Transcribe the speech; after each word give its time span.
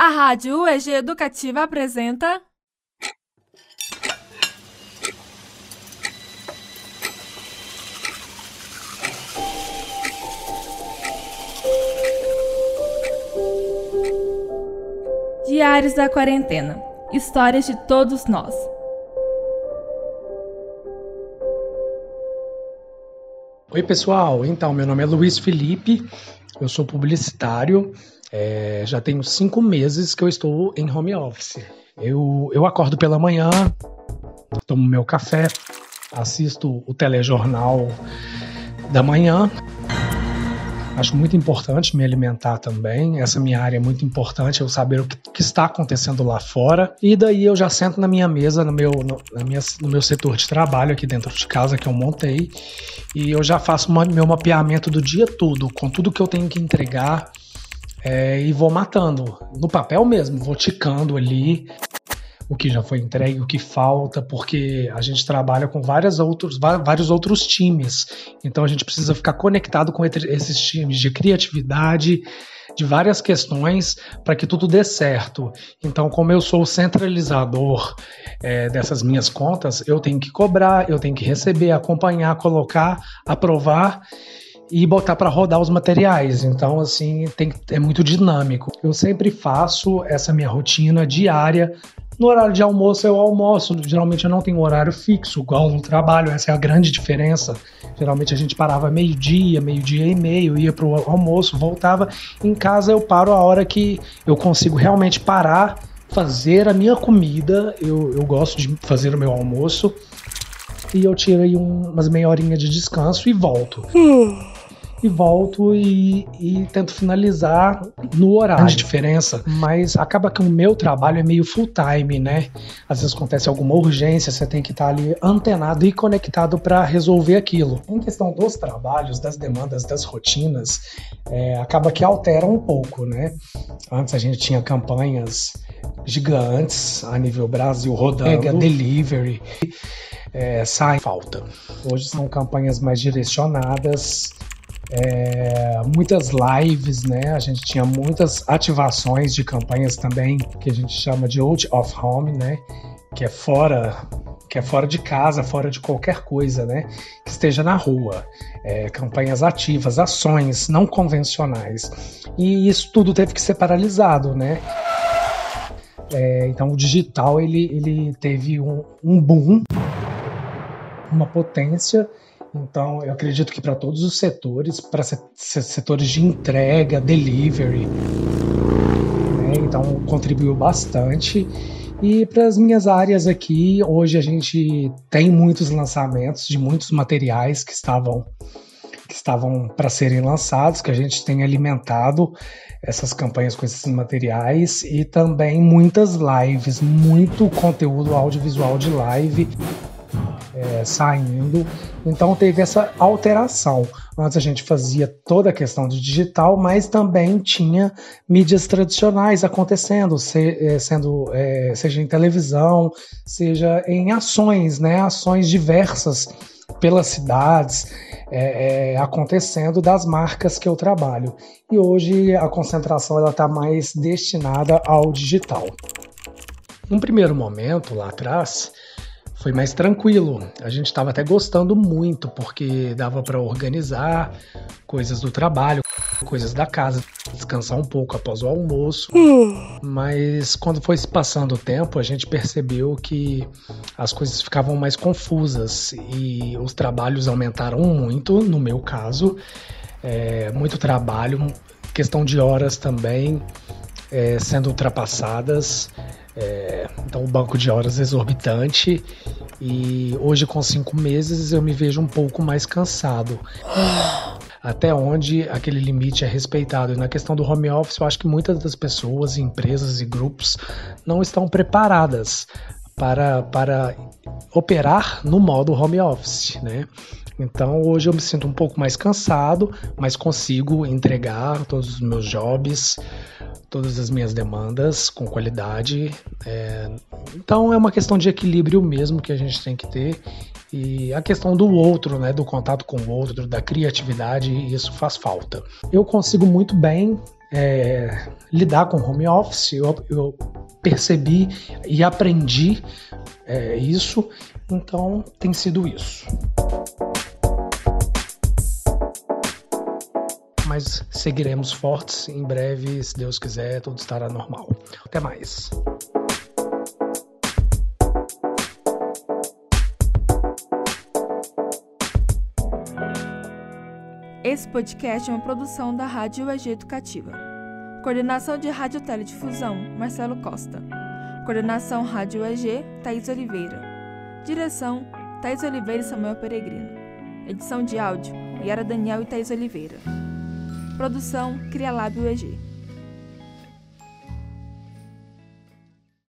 A 0.00 0.10
Rádio 0.10 0.62
UEG 0.62 0.90
Educativa 0.90 1.64
apresenta. 1.64 2.40
Diários 15.48 15.94
da 15.94 16.08
Quarentena 16.08 16.80
Histórias 17.12 17.66
de 17.66 17.76
todos 17.88 18.24
nós. 18.26 18.54
Oi, 23.72 23.82
pessoal. 23.82 24.44
Então, 24.44 24.72
meu 24.72 24.86
nome 24.86 25.02
é 25.02 25.06
Luiz 25.06 25.40
Felipe, 25.40 26.08
eu 26.60 26.68
sou 26.68 26.84
publicitário, 26.84 27.92
é, 28.32 28.82
já 28.86 29.00
tenho 29.00 29.22
cinco 29.22 29.62
meses 29.62 30.14
que 30.14 30.22
eu 30.22 30.28
estou 30.28 30.72
em 30.76 30.90
home 30.90 31.14
office. 31.14 31.58
Eu, 32.00 32.50
eu 32.52 32.66
acordo 32.66 32.96
pela 32.96 33.18
manhã, 33.18 33.50
tomo 34.66 34.86
meu 34.86 35.04
café, 35.04 35.48
assisto 36.12 36.82
o 36.86 36.94
telejornal 36.94 37.88
da 38.90 39.02
manhã. 39.02 39.50
Acho 40.98 41.16
muito 41.16 41.36
importante 41.36 41.96
me 41.96 42.02
alimentar 42.02 42.58
também. 42.58 43.20
Essa 43.20 43.38
minha 43.38 43.60
área 43.60 43.76
é 43.76 43.80
muito 43.80 44.04
importante, 44.04 44.60
eu 44.60 44.68
saber 44.68 45.00
o 45.00 45.04
que, 45.06 45.16
que 45.32 45.40
está 45.40 45.66
acontecendo 45.66 46.24
lá 46.24 46.40
fora. 46.40 46.94
E 47.00 47.14
daí 47.14 47.44
eu 47.44 47.54
já 47.54 47.68
sento 47.70 48.00
na 48.00 48.08
minha 48.08 48.26
mesa, 48.26 48.64
no 48.64 48.72
meu, 48.72 48.90
no, 48.90 49.20
na 49.32 49.44
minha, 49.44 49.60
no 49.80 49.88
meu 49.88 50.02
setor 50.02 50.36
de 50.36 50.48
trabalho 50.48 50.92
aqui 50.92 51.06
dentro 51.06 51.32
de 51.32 51.46
casa 51.46 51.78
que 51.78 51.86
eu 51.86 51.92
montei. 51.92 52.50
E 53.14 53.30
eu 53.30 53.44
já 53.44 53.60
faço 53.60 53.90
uma, 53.90 54.04
meu 54.04 54.26
mapeamento 54.26 54.90
do 54.90 55.00
dia 55.00 55.26
todo, 55.26 55.68
com 55.72 55.88
tudo 55.88 56.10
que 56.10 56.20
eu 56.20 56.26
tenho 56.26 56.48
que 56.48 56.58
entregar. 56.58 57.30
É, 58.04 58.40
e 58.40 58.52
vou 58.52 58.70
matando. 58.70 59.38
No 59.56 59.68
papel 59.68 60.04
mesmo, 60.04 60.38
vou 60.38 60.56
ticando 60.56 61.16
ali 61.16 61.68
o 62.48 62.56
que 62.56 62.70
já 62.70 62.82
foi 62.82 62.98
entregue, 62.98 63.40
o 63.40 63.46
que 63.46 63.58
falta, 63.58 64.22
porque 64.22 64.90
a 64.94 65.02
gente 65.02 65.26
trabalha 65.26 65.68
com 65.68 65.82
várias 65.82 66.18
outros, 66.18 66.58
vários 66.58 67.10
outros 67.10 67.46
times. 67.46 68.06
Então 68.42 68.64
a 68.64 68.68
gente 68.68 68.84
precisa 68.84 69.14
ficar 69.14 69.34
conectado 69.34 69.92
com 69.92 70.04
esses 70.04 70.58
times 70.58 70.98
de 70.98 71.10
criatividade, 71.10 72.22
de 72.74 72.84
várias 72.84 73.20
questões 73.20 73.96
para 74.24 74.36
que 74.36 74.46
tudo 74.46 74.68
dê 74.68 74.84
certo. 74.84 75.52
Então, 75.84 76.08
como 76.08 76.30
eu 76.30 76.40
sou 76.40 76.62
o 76.62 76.66
centralizador 76.66 77.94
é, 78.40 78.68
dessas 78.68 79.02
minhas 79.02 79.28
contas, 79.28 79.82
eu 79.86 79.98
tenho 79.98 80.20
que 80.20 80.30
cobrar, 80.30 80.88
eu 80.88 80.98
tenho 80.98 81.14
que 81.14 81.24
receber, 81.24 81.72
acompanhar, 81.72 82.36
colocar, 82.36 83.00
aprovar 83.26 84.02
e 84.70 84.86
botar 84.86 85.16
para 85.16 85.28
rodar 85.28 85.60
os 85.60 85.68
materiais. 85.68 86.44
Então, 86.44 86.78
assim, 86.78 87.24
tem, 87.36 87.52
é 87.70 87.80
muito 87.80 88.04
dinâmico. 88.04 88.70
Eu 88.82 88.92
sempre 88.92 89.30
faço 89.30 90.04
essa 90.04 90.32
minha 90.32 90.48
rotina 90.48 91.06
diária 91.06 91.72
no 92.18 92.26
horário 92.26 92.52
de 92.52 92.62
almoço 92.62 93.06
eu 93.06 93.16
almoço, 93.16 93.76
geralmente 93.86 94.24
eu 94.24 94.30
não 94.30 94.42
tenho 94.42 94.58
horário 94.60 94.92
fixo, 94.92 95.40
igual 95.40 95.70
no 95.70 95.80
trabalho, 95.80 96.30
essa 96.30 96.50
é 96.50 96.54
a 96.54 96.56
grande 96.56 96.90
diferença. 96.90 97.54
Geralmente 97.96 98.34
a 98.34 98.36
gente 98.36 98.54
parava 98.54 98.90
meio-dia, 98.90 99.60
meio-dia 99.60 100.06
e 100.06 100.14
meio, 100.14 100.58
ia 100.58 100.72
pro 100.72 100.94
almoço, 101.08 101.56
voltava. 101.56 102.08
Em 102.42 102.54
casa 102.54 102.92
eu 102.92 103.00
paro 103.00 103.32
a 103.32 103.42
hora 103.42 103.64
que 103.64 104.00
eu 104.26 104.36
consigo 104.36 104.76
realmente 104.76 105.20
parar, 105.20 105.78
fazer 106.08 106.68
a 106.68 106.72
minha 106.72 106.96
comida. 106.96 107.74
Eu, 107.80 108.12
eu 108.12 108.24
gosto 108.24 108.58
de 108.58 108.76
fazer 108.82 109.14
o 109.14 109.18
meu 109.18 109.30
almoço. 109.30 109.94
E 110.94 111.04
eu 111.04 111.14
tiro 111.14 111.42
aí 111.42 111.56
um, 111.56 111.90
umas 111.90 112.08
meia 112.08 112.28
horinha 112.28 112.56
de 112.56 112.68
descanso 112.68 113.28
e 113.28 113.32
volto. 113.32 113.86
Hum 113.94 114.57
e 115.02 115.08
volto 115.08 115.74
e, 115.74 116.26
e 116.40 116.66
tento 116.72 116.92
finalizar 116.92 117.82
no 118.14 118.36
horário. 118.36 118.64
A 118.64 118.68
diferença, 118.68 119.42
mas 119.46 119.96
acaba 119.96 120.30
que 120.30 120.40
o 120.40 120.44
meu 120.44 120.74
trabalho 120.74 121.18
é 121.18 121.22
meio 121.22 121.44
full 121.44 121.68
time, 121.68 122.18
né? 122.18 122.48
Às 122.88 123.00
vezes 123.00 123.14
acontece 123.14 123.48
alguma 123.48 123.74
urgência, 123.74 124.32
você 124.32 124.46
tem 124.46 124.62
que 124.62 124.72
estar 124.72 124.88
ali 124.88 125.14
antenado 125.22 125.86
e 125.86 125.92
conectado 125.92 126.58
para 126.58 126.84
resolver 126.84 127.36
aquilo. 127.36 127.80
Em 127.88 128.00
questão 128.00 128.32
dos 128.32 128.56
trabalhos, 128.56 129.20
das 129.20 129.36
demandas, 129.36 129.84
das 129.84 130.04
rotinas, 130.04 130.80
é, 131.30 131.56
acaba 131.56 131.92
que 131.92 132.04
altera 132.04 132.46
um 132.46 132.58
pouco, 132.58 133.04
né? 133.04 133.34
Antes 133.90 134.14
a 134.14 134.18
gente 134.18 134.38
tinha 134.38 134.60
campanhas 134.62 135.52
gigantes 136.04 137.04
a 137.04 137.18
nível 137.18 137.46
Brasil 137.46 137.94
rodando, 137.94 138.30
Mega 138.30 138.52
delivery, 138.52 139.40
é, 140.32 140.64
sai 140.64 140.98
falta. 140.98 141.42
Hoje 141.90 142.08
são 142.08 142.28
campanhas 142.28 142.80
mais 142.80 143.00
direcionadas 143.00 144.30
é, 144.90 145.80
muitas 145.94 146.30
lives, 146.30 147.04
né? 147.04 147.32
A 147.34 147.38
gente 147.38 147.60
tinha 147.62 147.84
muitas 147.84 148.42
ativações 148.48 149.34
de 149.34 149.44
campanhas 149.44 149.96
também 149.96 150.38
que 150.38 150.70
a 150.70 150.74
gente 150.74 150.92
chama 150.92 151.28
de 151.28 151.40
out 151.40 151.68
of 151.70 151.94
home, 152.00 152.32
né? 152.32 152.58
Que 153.14 153.24
é 153.24 153.28
fora, 153.28 154.06
que 154.48 154.58
é 154.58 154.62
fora 154.62 154.86
de 154.86 154.98
casa, 154.98 155.42
fora 155.42 155.70
de 155.70 155.80
qualquer 155.80 156.24
coisa, 156.24 156.64
né? 156.64 156.88
Que 157.24 157.30
esteja 157.30 157.62
na 157.62 157.76
rua. 157.76 158.24
É, 158.64 158.88
campanhas 158.88 159.42
ativas, 159.42 159.98
ações 159.98 160.68
não 160.68 160.86
convencionais. 160.86 162.24
E 162.38 162.68
isso 162.68 162.90
tudo 162.92 163.12
teve 163.12 163.34
que 163.34 163.42
ser 163.42 163.54
paralisado, 163.54 164.34
né? 164.34 164.60
É, 166.14 166.46
então 166.48 166.68
o 166.68 166.76
digital 166.76 167.38
ele, 167.38 167.66
ele 167.66 168.14
teve 168.14 168.58
um, 168.58 168.82
um 169.04 169.20
boom, 169.20 169.62
uma 171.12 171.26
potência 171.26 172.08
então, 172.54 173.02
eu 173.02 173.12
acredito 173.12 173.52
que 173.52 173.60
para 173.60 173.74
todos 173.74 174.02
os 174.02 174.18
setores, 174.18 174.80
para 174.80 175.02
setores 175.02 176.08
de 176.08 176.24
entrega, 176.24 177.00
delivery, 177.00 177.86
né? 177.86 179.54
então 179.58 180.02
contribuiu 180.06 180.54
bastante. 180.54 181.46
E 182.00 182.24
para 182.26 182.46
as 182.46 182.56
minhas 182.56 182.86
áreas 182.86 183.26
aqui, 183.26 183.80
hoje 183.84 184.16
a 184.16 184.20
gente 184.20 184.90
tem 185.10 185.30
muitos 185.30 185.70
lançamentos 185.70 186.46
de 186.46 186.56
muitos 186.56 186.90
materiais 186.90 187.64
que 187.64 187.72
estavam 187.72 188.24
que 189.08 189.14
estavam 189.14 189.68
para 189.68 189.88
serem 189.88 190.20
lançados, 190.20 190.82
que 190.82 190.90
a 190.90 190.94
gente 190.94 191.24
tem 191.24 191.42
alimentado 191.42 192.30
essas 192.82 193.14
campanhas 193.14 193.56
com 193.56 193.64
esses 193.64 193.82
materiais 193.86 194.82
e 194.84 195.02
também 195.02 195.62
muitas 195.62 196.14
lives, 196.14 196.82
muito 196.82 197.48
conteúdo 197.48 198.14
audiovisual 198.14 198.76
de 198.76 198.90
live 198.90 199.48
é, 200.58 200.84
saindo. 200.84 201.66
Então 202.04 202.34
teve 202.34 202.60
essa 202.60 202.92
alteração. 202.98 203.86
Antes 204.18 204.36
a 204.36 204.40
gente 204.40 204.62
fazia 204.62 205.06
toda 205.24 205.50
a 205.50 205.52
questão 205.52 205.86
do 205.86 205.94
digital, 205.94 206.56
mas 206.56 206.88
também 206.88 207.38
tinha 207.38 207.92
mídias 208.28 208.66
tradicionais 208.66 209.44
acontecendo, 209.44 210.18
se, 210.18 210.58
é, 210.64 210.78
sendo 210.78 211.30
é, 211.32 211.72
seja 211.74 212.02
em 212.02 212.06
televisão, 212.06 212.90
seja 213.24 213.84
em 213.86 214.10
ações, 214.10 214.78
né, 214.78 215.00
ações 215.00 215.48
diversas 215.48 216.28
pelas 216.80 217.06
cidades 217.06 217.92
é, 218.30 218.92
é, 218.92 218.96
acontecendo 218.96 219.80
das 219.80 220.04
marcas 220.04 220.58
que 220.58 220.68
eu 220.68 220.76
trabalho. 220.76 221.34
E 221.70 221.78
hoje 221.78 222.36
a 222.36 222.48
concentração 222.48 223.18
ela 223.18 223.30
está 223.30 223.48
mais 223.48 223.94
destinada 223.94 224.80
ao 224.86 225.12
digital. 225.12 225.66
Num 226.88 227.00
primeiro 227.00 227.34
momento 227.34 227.94
lá 227.94 228.08
atrás, 228.08 228.72
foi 229.38 229.52
mais 229.52 229.72
tranquilo. 229.72 230.46
A 230.62 230.68
gente 230.68 230.86
estava 230.86 231.10
até 231.10 231.22
gostando 231.22 231.74
muito 231.76 232.28
porque 232.28 232.94
dava 232.94 233.22
para 233.22 233.40
organizar 233.40 234.32
coisas 234.86 235.20
do 235.20 235.30
trabalho, 235.30 235.82
coisas 236.24 236.52
da 236.52 236.66
casa, 236.66 237.02
descansar 237.32 237.78
um 237.78 237.84
pouco 237.84 238.16
após 238.16 238.42
o 238.42 238.48
almoço. 238.48 239.12
Mas 239.82 240.56
quando 240.56 240.80
foi 240.80 240.96
se 240.96 241.06
passando 241.06 241.54
o 241.54 241.58
tempo, 241.58 241.98
a 241.98 242.02
gente 242.02 242.26
percebeu 242.26 242.96
que 242.96 243.46
as 243.96 244.12
coisas 244.12 244.42
ficavam 244.42 244.74
mais 244.74 244.96
confusas 244.96 245.92
e 245.92 246.56
os 246.60 246.74
trabalhos 246.74 247.28
aumentaram 247.28 247.78
muito, 247.78 248.42
no 248.42 248.58
meu 248.58 248.80
caso, 248.80 249.36
é, 250.02 250.50
muito 250.50 250.78
trabalho, 250.78 251.46
questão 251.94 252.24
de 252.24 252.40
horas 252.40 252.76
também 252.76 253.40
é, 254.10 254.38
sendo 254.38 254.68
ultrapassadas. 254.68 255.90
É, 256.40 256.86
então, 257.04 257.24
um 257.24 257.26
banco 257.26 257.58
de 257.58 257.68
horas 257.68 257.98
exorbitante. 257.98 259.04
E 259.60 260.16
hoje, 260.20 260.46
com 260.46 260.62
cinco 260.62 260.96
meses, 260.96 261.52
eu 261.52 261.60
me 261.60 261.72
vejo 261.72 262.00
um 262.00 262.06
pouco 262.06 262.40
mais 262.42 262.64
cansado. 262.64 263.40
Até 264.62 264.94
onde 264.94 265.48
aquele 265.48 265.80
limite 265.80 266.24
é 266.24 266.28
respeitado. 266.28 266.92
E 266.92 266.96
na 266.96 267.08
questão 267.08 267.34
do 267.34 267.42
home 267.42 267.68
office, 267.70 267.98
eu 267.98 268.06
acho 268.06 268.18
que 268.20 268.28
muitas 268.28 268.58
das 268.60 268.76
pessoas, 268.76 269.36
empresas 269.36 270.00
e 270.00 270.04
grupos 270.04 270.56
não 271.04 271.20
estão 271.20 271.48
preparadas 271.48 272.46
para, 272.94 273.42
para 273.42 273.96
operar 274.54 275.20
no 275.24 275.40
modo 275.40 275.72
home 275.72 276.00
office, 276.00 276.60
né? 276.62 276.86
Então 277.38 277.82
hoje 277.82 278.08
eu 278.08 278.12
me 278.12 278.20
sinto 278.20 278.46
um 278.46 278.52
pouco 278.52 278.78
mais 278.78 278.96
cansado, 278.96 279.70
mas 279.96 280.16
consigo 280.16 280.84
entregar 280.84 281.64
todos 281.66 281.94
os 281.94 282.00
meus 282.00 282.24
jobs, 282.24 282.98
todas 283.70 283.98
as 283.98 284.10
minhas 284.10 284.34
demandas 284.34 285.08
com 285.08 285.24
qualidade. 285.24 286.12
É... 286.44 286.90
Então 287.34 287.72
é 287.72 287.76
uma 287.76 287.92
questão 287.92 288.18
de 288.18 288.28
equilíbrio 288.28 288.82
mesmo 288.82 289.22
que 289.22 289.32
a 289.32 289.36
gente 289.36 289.62
tem 289.62 289.76
que 289.76 289.86
ter. 289.86 290.20
E 290.72 291.14
a 291.14 291.22
questão 291.22 291.56
do 291.56 291.66
outro, 291.70 292.18
né, 292.18 292.32
do 292.32 292.44
contato 292.44 292.84
com 292.84 292.98
o 292.98 293.10
outro, 293.10 293.46
da 293.46 293.60
criatividade, 293.60 294.52
isso 294.74 294.92
faz 294.92 295.16
falta. 295.16 295.62
Eu 295.90 296.04
consigo 296.04 296.44
muito 296.44 296.74
bem 296.74 297.18
é, 297.50 298.28
lidar 298.52 298.86
com 298.86 298.98
home 298.98 299.26
office, 299.26 299.72
eu, 299.72 299.96
eu 300.10 300.34
percebi 300.82 301.48
e 301.86 302.04
aprendi 302.04 302.82
é, 303.46 303.76
isso, 303.76 304.28
então 304.70 305.24
tem 305.38 305.54
sido 305.54 305.88
isso. 305.88 306.26
Mas 310.78 311.04
seguiremos 311.10 311.72
fortes. 311.72 312.28
Em 312.28 312.44
breve, 312.44 313.02
se 313.02 313.12
Deus 313.16 313.36
quiser, 313.36 313.80
tudo 313.80 313.98
estará 313.98 314.28
normal. 314.28 314.68
Até 315.04 315.18
mais. 315.18 315.70
Esse 324.44 324.68
podcast 324.68 325.28
é 325.28 325.34
uma 325.34 325.42
produção 325.42 325.96
da 325.96 326.06
Rádio 326.06 326.46
UEG 326.46 326.70
Educativa. 326.70 327.32
Coordenação 328.04 328.56
de 328.56 328.70
Rádio 328.70 329.00
Teledifusão, 329.00 329.74
Marcelo 329.98 330.36
Costa. 330.36 330.80
Coordenação 331.44 332.04
Rádio 332.04 332.42
UEG, 332.42 332.84
Thaís 333.02 333.28
Oliveira. 333.28 333.82
Direção, 334.44 335.04
Thaís 335.42 335.60
Oliveira 335.64 336.02
e 336.02 336.04
Samuel 336.04 336.36
Peregrino. 336.36 336.88
Edição 337.48 337.82
de 337.82 337.98
áudio, 337.98 338.32
Yara 338.64 338.84
Daniel 338.84 339.22
e 339.22 339.26
Thaís 339.26 339.50
Oliveira. 339.50 340.27
Produção, 340.98 341.56
Crialab 341.70 342.18
UEG. 342.18 342.67